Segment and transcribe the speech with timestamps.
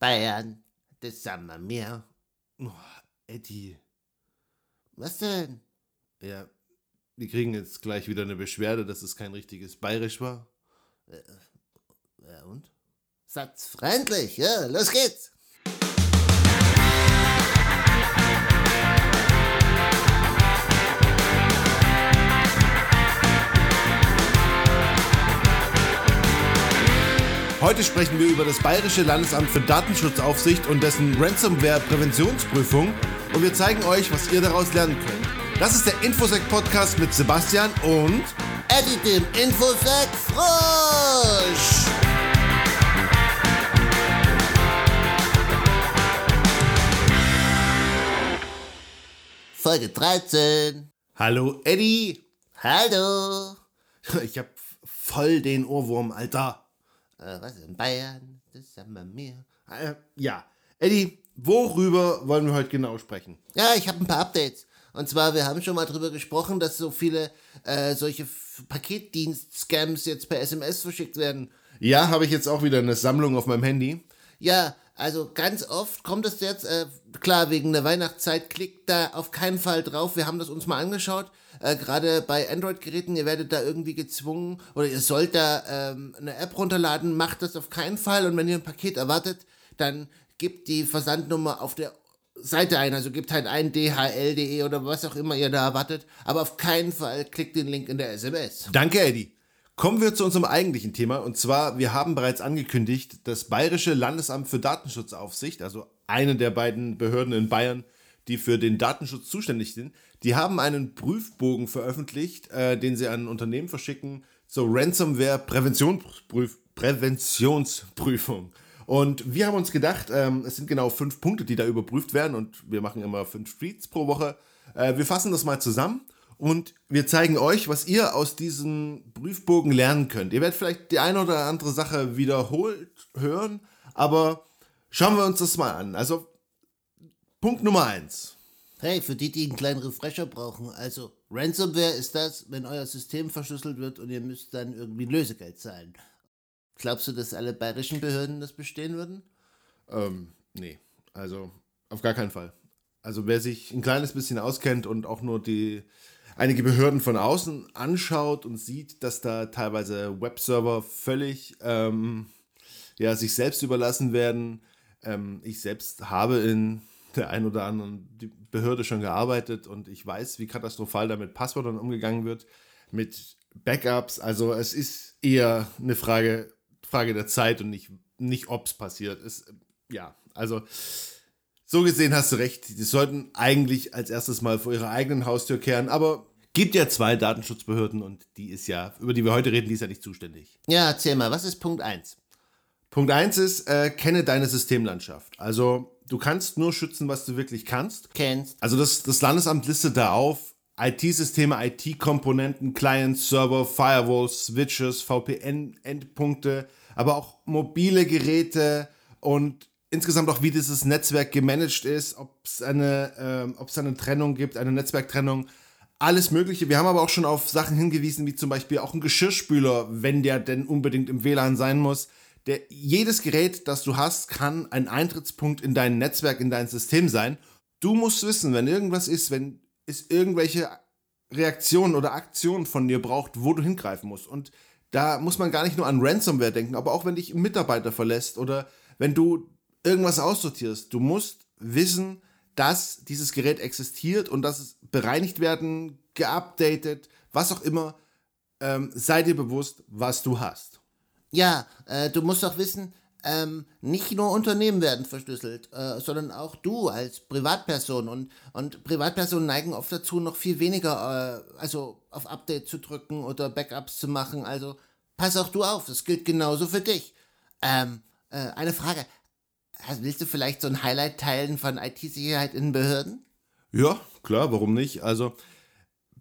[0.00, 0.64] Bayern,
[1.00, 2.02] das Sommermeer.
[2.58, 2.72] Oh,
[3.26, 3.78] Eddie.
[4.96, 5.60] Was denn?
[6.22, 6.48] Ja,
[7.16, 10.48] wir kriegen jetzt gleich wieder eine Beschwerde, dass es kein richtiges Bayerisch war.
[12.16, 12.70] Ja und?
[13.26, 15.32] Satzfreundlich, ja, los geht's.
[27.70, 32.92] Heute sprechen wir über das Bayerische Landesamt für Datenschutzaufsicht und dessen Ransomware-Präventionsprüfung
[33.32, 35.60] und wir zeigen euch, was ihr daraus lernen könnt.
[35.60, 38.24] Das ist der Infosec-Podcast mit Sebastian und
[38.66, 41.86] Eddie dem Infosec Frosch.
[49.54, 50.90] Folge 13.
[51.14, 52.20] Hallo Eddie.
[52.64, 53.54] Hallo.
[54.24, 54.48] Ich hab
[54.84, 56.66] voll den Ohrwurm, Alter.
[57.20, 59.44] Äh, was in Bayern, das Sommermeer.
[59.68, 60.44] Äh, ja,
[60.78, 63.38] Eddie, worüber wollen wir heute genau sprechen?
[63.54, 64.66] Ja, ich habe ein paar Updates.
[64.92, 67.30] Und zwar, wir haben schon mal drüber gesprochen, dass so viele
[67.64, 68.26] äh, solche
[68.68, 71.50] Paketdienst-Scams jetzt per SMS verschickt werden.
[71.78, 74.02] Ja, habe ich jetzt auch wieder eine Sammlung auf meinem Handy.
[74.40, 76.86] Ja, also ganz oft kommt es jetzt, äh,
[77.20, 80.16] klar, wegen der Weihnachtszeit, klickt da auf keinen Fall drauf.
[80.16, 81.30] Wir haben das uns mal angeschaut.
[81.60, 86.36] Äh, Gerade bei Android-Geräten, ihr werdet da irgendwie gezwungen oder ihr sollt da ähm, eine
[86.36, 88.26] App runterladen, macht das auf keinen Fall.
[88.26, 89.46] Und wenn ihr ein Paket erwartet,
[89.76, 91.92] dann gebt die Versandnummer auf der
[92.34, 92.94] Seite ein.
[92.94, 96.06] Also gebt halt ein dhl.de oder was auch immer ihr da erwartet.
[96.24, 98.68] Aber auf keinen Fall klickt den Link in der SMS.
[98.72, 99.34] Danke, Eddie.
[99.80, 101.16] Kommen wir zu unserem eigentlichen Thema.
[101.16, 106.98] Und zwar, wir haben bereits angekündigt, das Bayerische Landesamt für Datenschutzaufsicht, also eine der beiden
[106.98, 107.84] Behörden in Bayern,
[108.28, 113.26] die für den Datenschutz zuständig sind, die haben einen Prüfbogen veröffentlicht, äh, den sie an
[113.26, 118.52] Unternehmen verschicken zur Ransomware-Präventionsprüf Präventionsprüfung.
[118.84, 122.34] Und wir haben uns gedacht, ähm, es sind genau fünf Punkte, die da überprüft werden
[122.34, 124.36] und wir machen immer fünf Streets pro Woche.
[124.74, 126.02] Äh, wir fassen das mal zusammen
[126.40, 130.32] und wir zeigen euch, was ihr aus diesem Prüfbogen lernen könnt.
[130.32, 133.60] Ihr werdet vielleicht die eine oder andere Sache wiederholt hören,
[133.92, 134.46] aber
[134.88, 135.94] schauen wir uns das mal an.
[135.94, 136.26] Also
[137.42, 138.36] Punkt Nummer eins.
[138.78, 143.28] Hey, für die, die einen kleinen Refresher brauchen, also Ransomware ist das, wenn euer System
[143.28, 145.92] verschlüsselt wird und ihr müsst dann irgendwie Lösegeld zahlen.
[146.76, 149.22] Glaubst du, dass alle bayerischen Behörden das bestehen würden?
[149.90, 150.78] Ähm, nee,
[151.12, 151.50] also
[151.90, 152.54] auf gar keinen Fall.
[153.02, 155.82] Also wer sich ein kleines bisschen auskennt und auch nur die
[156.36, 162.26] einige Behörden von außen anschaut und sieht, dass da teilweise Webserver völlig ähm,
[162.98, 164.62] ja, sich selbst überlassen werden.
[165.02, 166.82] Ähm, ich selbst habe in
[167.16, 168.08] der ein oder anderen
[168.50, 172.46] Behörde schon gearbeitet und ich weiß, wie katastrophal da mit Passwörtern umgegangen wird,
[172.90, 174.20] mit Backups.
[174.20, 176.52] Also es ist eher eine Frage,
[176.82, 179.20] Frage der Zeit und nicht, nicht ob es passiert.
[179.90, 180.62] Ja, also
[181.70, 182.68] so gesehen hast du recht.
[182.68, 187.14] Die sollten eigentlich als erstes mal vor ihrer eigenen Haustür kehren, aber gibt ja zwei
[187.14, 190.58] Datenschutzbehörden und die ist ja, über die wir heute reden, die ist ja nicht zuständig.
[190.66, 192.16] Ja, erzähl mal, was ist Punkt 1?
[192.90, 195.38] Punkt 1 ist, äh, kenne deine Systemlandschaft.
[195.38, 198.12] Also du kannst nur schützen, was du wirklich kannst.
[198.14, 198.60] Kennst?
[198.60, 206.66] Also das, das Landesamt listet da auf IT-Systeme, IT-Komponenten, Clients, Server, Firewalls, Switches, VPN-Endpunkte,
[206.96, 208.88] aber auch mobile Geräte
[209.20, 213.96] und insgesamt auch, wie dieses Netzwerk gemanagt ist, ob es eine, ähm, ob es eine
[213.96, 215.46] Trennung gibt, eine Netzwerktrennung,
[215.98, 216.68] alles Mögliche.
[216.68, 220.22] Wir haben aber auch schon auf Sachen hingewiesen, wie zum Beispiel auch ein Geschirrspüler, wenn
[220.22, 222.08] der denn unbedingt im WLAN sein muss.
[222.46, 227.08] Der, jedes Gerät, das du hast, kann ein Eintrittspunkt in dein Netzwerk, in dein System
[227.08, 227.36] sein.
[227.80, 230.70] Du musst wissen, wenn irgendwas ist, wenn es irgendwelche
[231.32, 234.26] Reaktionen oder Aktionen von dir braucht, wo du hingreifen musst.
[234.26, 234.52] Und
[234.90, 237.92] da muss man gar nicht nur an Ransomware denken, aber auch wenn dich ein Mitarbeiter
[237.92, 238.68] verlässt oder
[238.98, 239.48] wenn du
[239.82, 240.92] irgendwas aussortierst.
[240.92, 242.22] Du musst wissen,
[242.54, 247.96] dass dieses Gerät existiert und dass es bereinigt werden, geupdatet, was auch immer.
[248.60, 250.80] Ähm, sei dir bewusst, was du hast.
[251.30, 252.92] Ja, äh, du musst auch wissen,
[253.24, 258.08] ähm, nicht nur Unternehmen werden verschlüsselt, äh, sondern auch du als Privatperson.
[258.08, 263.24] Und, und Privatpersonen neigen oft dazu, noch viel weniger, äh, also auf Update zu drücken
[263.24, 264.44] oder Backups zu machen.
[264.44, 264.76] Also
[265.16, 267.14] pass auch du auf, das gilt genauso für dich.
[267.62, 269.04] Ähm, äh, eine Frage.
[269.88, 273.24] Also willst du vielleicht so ein Highlight teilen von IT-Sicherheit in Behörden?
[273.72, 275.02] Ja, klar, warum nicht?
[275.02, 275.34] Also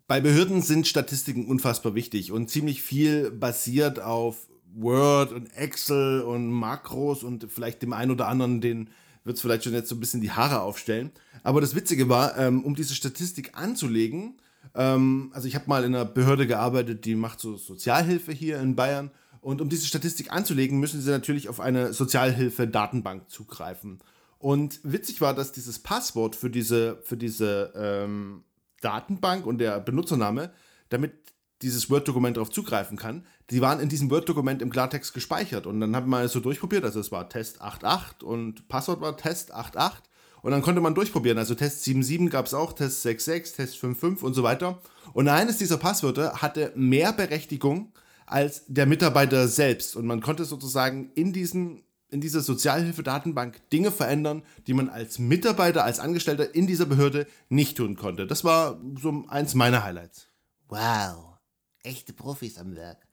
[0.07, 6.50] bei Behörden sind Statistiken unfassbar wichtig und ziemlich viel basiert auf Word und Excel und
[6.50, 8.89] Makros und vielleicht dem einen oder anderen, den
[9.23, 11.11] wird es vielleicht schon jetzt so ein bisschen die Haare aufstellen.
[11.44, 14.39] Aber das Witzige war, ähm, um diese Statistik anzulegen,
[14.75, 18.75] ähm, also ich habe mal in einer Behörde gearbeitet, die macht so Sozialhilfe hier in
[18.75, 19.11] Bayern
[19.41, 24.00] Und um diese Statistik anzulegen, müssen sie natürlich auf eine Sozialhilfe-Datenbank zugreifen.
[24.38, 28.44] Und witzig war, dass dieses Passwort für diese, für diese ähm,
[28.81, 30.51] Datenbank und der Benutzername,
[30.89, 31.13] damit
[31.62, 35.65] dieses Word-Dokument darauf zugreifen kann, die waren in diesem Word-Dokument im Klartext gespeichert.
[35.68, 39.53] Und dann haben wir so durchprobiert, also es war Test 88 und Passwort war Test
[39.53, 40.03] 88.
[40.42, 41.38] Und dann konnte man durchprobieren.
[41.38, 44.81] Also Test 77 gab es auch, Test 66, Test 55 und so weiter.
[45.12, 47.92] Und eines dieser Passwörter hatte mehr Berechtigung
[48.30, 49.96] als der Mitarbeiter selbst.
[49.96, 55.84] Und man konnte sozusagen in diesen in dieser Sozialhilfedatenbank Dinge verändern, die man als Mitarbeiter,
[55.84, 58.26] als Angestellter in dieser Behörde nicht tun konnte.
[58.26, 60.28] Das war so eins meiner Highlights.
[60.70, 61.38] Wow,
[61.84, 63.06] echte Profis am Werk.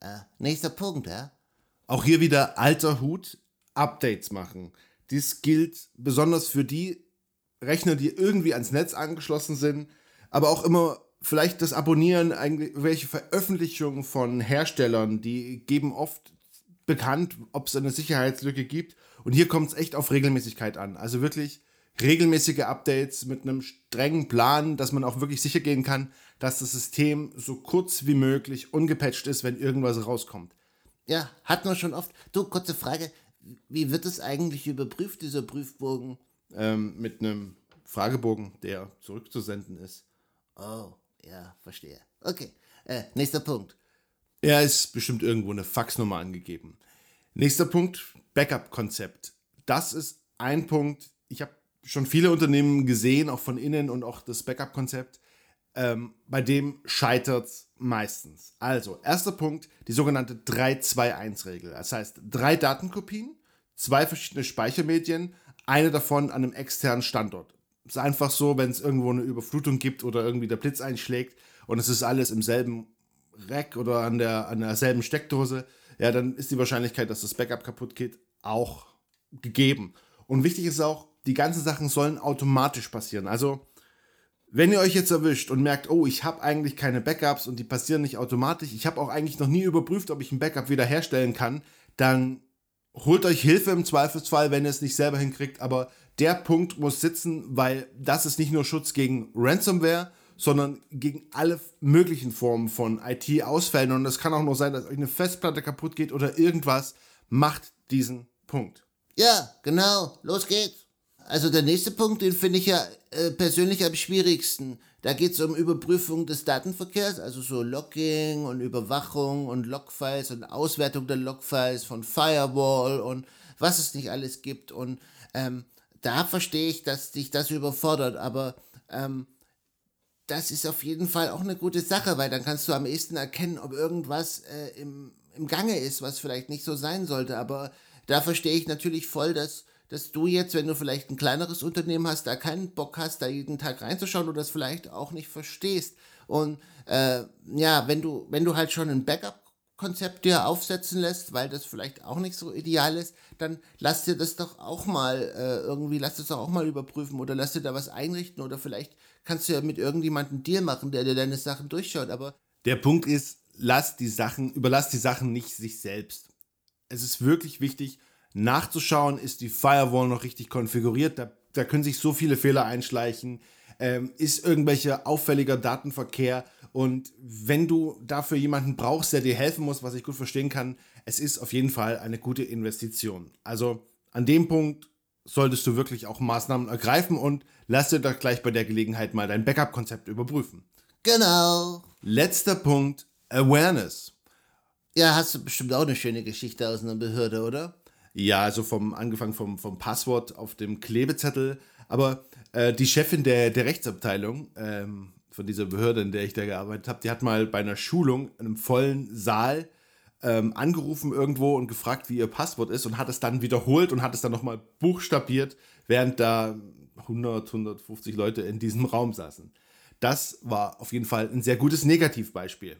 [0.00, 1.32] Äh, nächster Punkt, ja?
[1.86, 3.38] Auch hier wieder alter Hut,
[3.74, 4.72] Updates machen.
[5.10, 7.04] Dies gilt besonders für die
[7.62, 9.88] Rechner, die irgendwie ans Netz angeschlossen sind,
[10.30, 16.32] aber auch immer vielleicht das Abonnieren, irgendwelche Veröffentlichungen von Herstellern, die geben oft
[16.86, 18.96] bekannt, ob es eine Sicherheitslücke gibt.
[19.24, 20.96] Und hier kommt es echt auf Regelmäßigkeit an.
[20.96, 21.62] Also wirklich
[22.00, 26.72] regelmäßige Updates mit einem strengen Plan, dass man auch wirklich sicher gehen kann, dass das
[26.72, 30.54] System so kurz wie möglich ungepatcht ist, wenn irgendwas rauskommt.
[31.06, 32.12] Ja, hat man schon oft.
[32.32, 33.10] Du, kurze Frage.
[33.68, 36.18] Wie wird es eigentlich überprüft, dieser Prüfbogen?
[36.54, 40.04] Ähm, mit einem Fragebogen, der zurückzusenden ist.
[40.56, 40.92] Oh,
[41.28, 42.00] ja, verstehe.
[42.20, 42.50] Okay,
[42.84, 43.76] äh, nächster Punkt.
[44.40, 46.78] Er ist bestimmt irgendwo eine Faxnummer angegeben.
[47.34, 48.04] Nächster Punkt,
[48.34, 49.32] Backup-Konzept.
[49.66, 54.22] Das ist ein Punkt, ich habe schon viele Unternehmen gesehen, auch von innen und auch
[54.22, 55.20] das Backup-Konzept,
[55.74, 58.54] ähm, bei dem scheitert es meistens.
[58.58, 61.70] Also, erster Punkt, die sogenannte 3-2-1-Regel.
[61.72, 63.36] Das heißt, drei Datenkopien,
[63.74, 65.34] zwei verschiedene Speichermedien,
[65.66, 67.54] eine davon an einem externen Standort.
[67.86, 71.78] Ist einfach so, wenn es irgendwo eine Überflutung gibt oder irgendwie der Blitz einschlägt und
[71.78, 72.86] es ist alles im selben
[73.48, 75.66] Rack oder an, der, an derselben Steckdose,
[75.98, 78.86] ja, dann ist die Wahrscheinlichkeit, dass das Backup kaputt geht, auch
[79.42, 79.94] gegeben.
[80.26, 83.26] Und wichtig ist auch, die ganzen Sachen sollen automatisch passieren.
[83.26, 83.66] Also,
[84.50, 87.64] wenn ihr euch jetzt erwischt und merkt, oh, ich habe eigentlich keine Backups und die
[87.64, 91.32] passieren nicht automatisch, ich habe auch eigentlich noch nie überprüft, ob ich ein Backup wiederherstellen
[91.32, 91.62] kann,
[91.96, 92.40] dann
[92.94, 95.60] holt euch Hilfe im Zweifelsfall, wenn ihr es nicht selber hinkriegt.
[95.60, 101.26] Aber der Punkt muss sitzen, weil das ist nicht nur Schutz gegen Ransomware, sondern gegen
[101.32, 103.92] alle möglichen Formen von IT-Ausfällen.
[103.92, 106.94] Und es kann auch nur sein, dass euch eine Festplatte kaputt geht oder irgendwas.
[107.28, 108.84] Macht diesen Punkt.
[109.16, 110.18] Ja, genau.
[110.22, 110.84] Los geht's.
[111.26, 114.78] Also der nächste Punkt, den finde ich ja äh, persönlich am schwierigsten.
[115.00, 120.44] Da geht es um Überprüfung des Datenverkehrs, also so Logging und Überwachung und Logfiles und
[120.44, 123.26] Auswertung der Logfiles von Firewall und
[123.58, 124.72] was es nicht alles gibt.
[124.72, 125.00] Und
[125.32, 125.64] ähm,
[126.04, 128.56] da verstehe ich, dass dich das überfordert, aber
[128.90, 129.26] ähm,
[130.26, 133.16] das ist auf jeden Fall auch eine gute Sache, weil dann kannst du am ehesten
[133.16, 137.36] erkennen, ob irgendwas äh, im, im Gange ist, was vielleicht nicht so sein sollte.
[137.36, 137.72] Aber
[138.06, 142.06] da verstehe ich natürlich voll, dass, dass du jetzt, wenn du vielleicht ein kleineres Unternehmen
[142.06, 145.96] hast, da keinen Bock hast, da jeden Tag reinzuschauen oder das vielleicht auch nicht verstehst.
[146.26, 147.22] Und äh,
[147.54, 149.43] ja, wenn du, wenn du halt schon ein Backup
[149.76, 154.16] Konzept dir aufsetzen lässt, weil das vielleicht auch nicht so ideal ist, dann lass dir
[154.16, 157.60] das doch auch mal äh, irgendwie, lass das doch auch mal überprüfen oder lass dir
[157.60, 161.36] da was einrichten oder vielleicht kannst du ja mit irgendjemandem Deal machen, der dir deine
[161.36, 162.36] Sachen durchschaut, aber.
[162.66, 166.28] Der Punkt ist, lass die Sachen, überlass die Sachen nicht sich selbst.
[166.88, 167.98] Es ist wirklich wichtig,
[168.32, 171.18] nachzuschauen, ist die Firewall noch richtig konfiguriert.
[171.18, 173.40] Da, da können sich so viele Fehler einschleichen.
[173.78, 179.84] Ähm, ist irgendwelcher auffälliger Datenverkehr und wenn du dafür jemanden brauchst, der dir helfen muss,
[179.84, 183.30] was ich gut verstehen kann, es ist auf jeden Fall eine gute Investition.
[183.44, 184.88] Also an dem Punkt
[185.24, 189.28] solltest du wirklich auch Maßnahmen ergreifen und lass dir doch gleich bei der Gelegenheit mal
[189.28, 190.64] dein Backup-Konzept überprüfen.
[191.04, 191.84] Genau.
[192.02, 194.12] Letzter Punkt, Awareness.
[194.96, 197.76] Ja, hast du bestimmt auch eine schöne Geschichte aus einer Behörde, oder?
[198.14, 201.60] Ja, also vom angefangen vom, vom Passwort auf dem Klebezettel.
[201.88, 206.44] Aber äh, die Chefin der, der Rechtsabteilung, ähm, von dieser Behörde, in der ich da
[206.44, 209.68] gearbeitet habe, die hat mal bei einer Schulung in einem vollen Saal
[210.22, 214.00] ähm, angerufen irgendwo und gefragt, wie ihr Passwort ist und hat es dann wiederholt und
[214.00, 215.56] hat es dann nochmal buchstabiert,
[215.88, 216.56] während da
[216.96, 219.52] 100, 150 Leute in diesem Raum saßen.
[219.98, 222.76] Das war auf jeden Fall ein sehr gutes Negativbeispiel.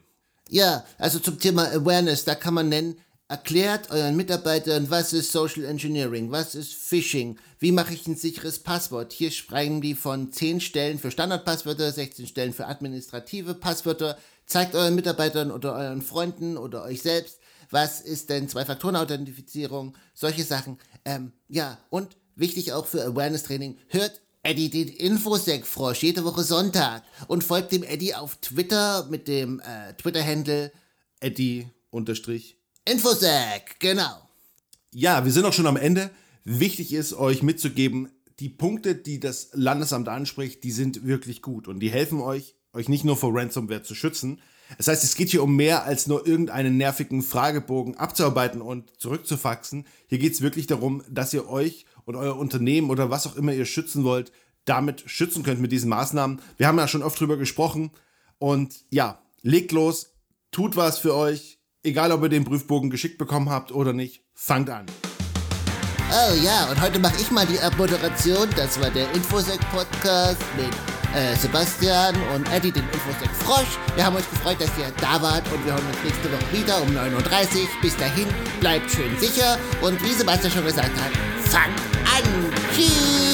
[0.49, 2.95] Ja, also zum Thema Awareness, da kann man nennen,
[3.27, 8.59] Erklärt euren Mitarbeitern, was ist Social Engineering, was ist Phishing, wie mache ich ein sicheres
[8.59, 9.13] Passwort.
[9.13, 14.19] Hier sprechen die von 10 Stellen für Standardpasswörter, 16 Stellen für administrative Passwörter.
[14.45, 17.39] Zeigt euren Mitarbeitern oder euren Freunden oder euch selbst,
[17.71, 20.77] was ist denn Zwei-Faktoren-Authentifizierung, solche Sachen.
[21.03, 27.43] Ähm, ja, und wichtig auch für Awareness-Training, hört Eddie den Infosec-Frosch jede Woche Sonntag und
[27.43, 30.71] folgt dem Eddie auf Twitter mit dem äh, Twitter-Handle
[31.21, 31.71] Eddie
[32.87, 34.29] Infosec, genau.
[34.91, 36.11] Ja, wir sind auch schon am Ende.
[36.43, 41.79] Wichtig ist, euch mitzugeben, die Punkte, die das Landesamt anspricht, die sind wirklich gut und
[41.79, 44.39] die helfen euch, euch nicht nur vor Ransomware zu schützen.
[44.77, 49.87] Das heißt, es geht hier um mehr als nur irgendeinen nervigen Fragebogen abzuarbeiten und zurückzufaxen.
[50.07, 53.53] Hier geht es wirklich darum, dass ihr euch und euer Unternehmen oder was auch immer
[53.53, 54.31] ihr schützen wollt,
[54.65, 56.39] damit schützen könnt mit diesen Maßnahmen.
[56.57, 57.91] Wir haben ja schon oft drüber gesprochen.
[58.37, 60.13] Und ja, legt los,
[60.51, 64.69] tut was für euch, egal ob ihr den Prüfbogen geschickt bekommen habt oder nicht, fangt
[64.69, 64.85] an.
[66.11, 68.47] Oh ja, und heute mache ich mal die Abmoderation.
[68.55, 70.69] Das war der Infosec-Podcast mit
[71.15, 73.79] äh, Sebastian und Eddie, den Infosec Frosch.
[73.95, 76.81] Wir haben uns gefreut, dass ihr da wart und wir hören uns nächste Woche wieder
[76.81, 77.67] um 9.30 Uhr.
[77.81, 78.27] Bis dahin,
[78.59, 81.11] bleibt schön sicher und wie Sebastian schon gesagt hat,
[81.49, 82.53] fangt an.
[82.73, 83.24] Tschüss.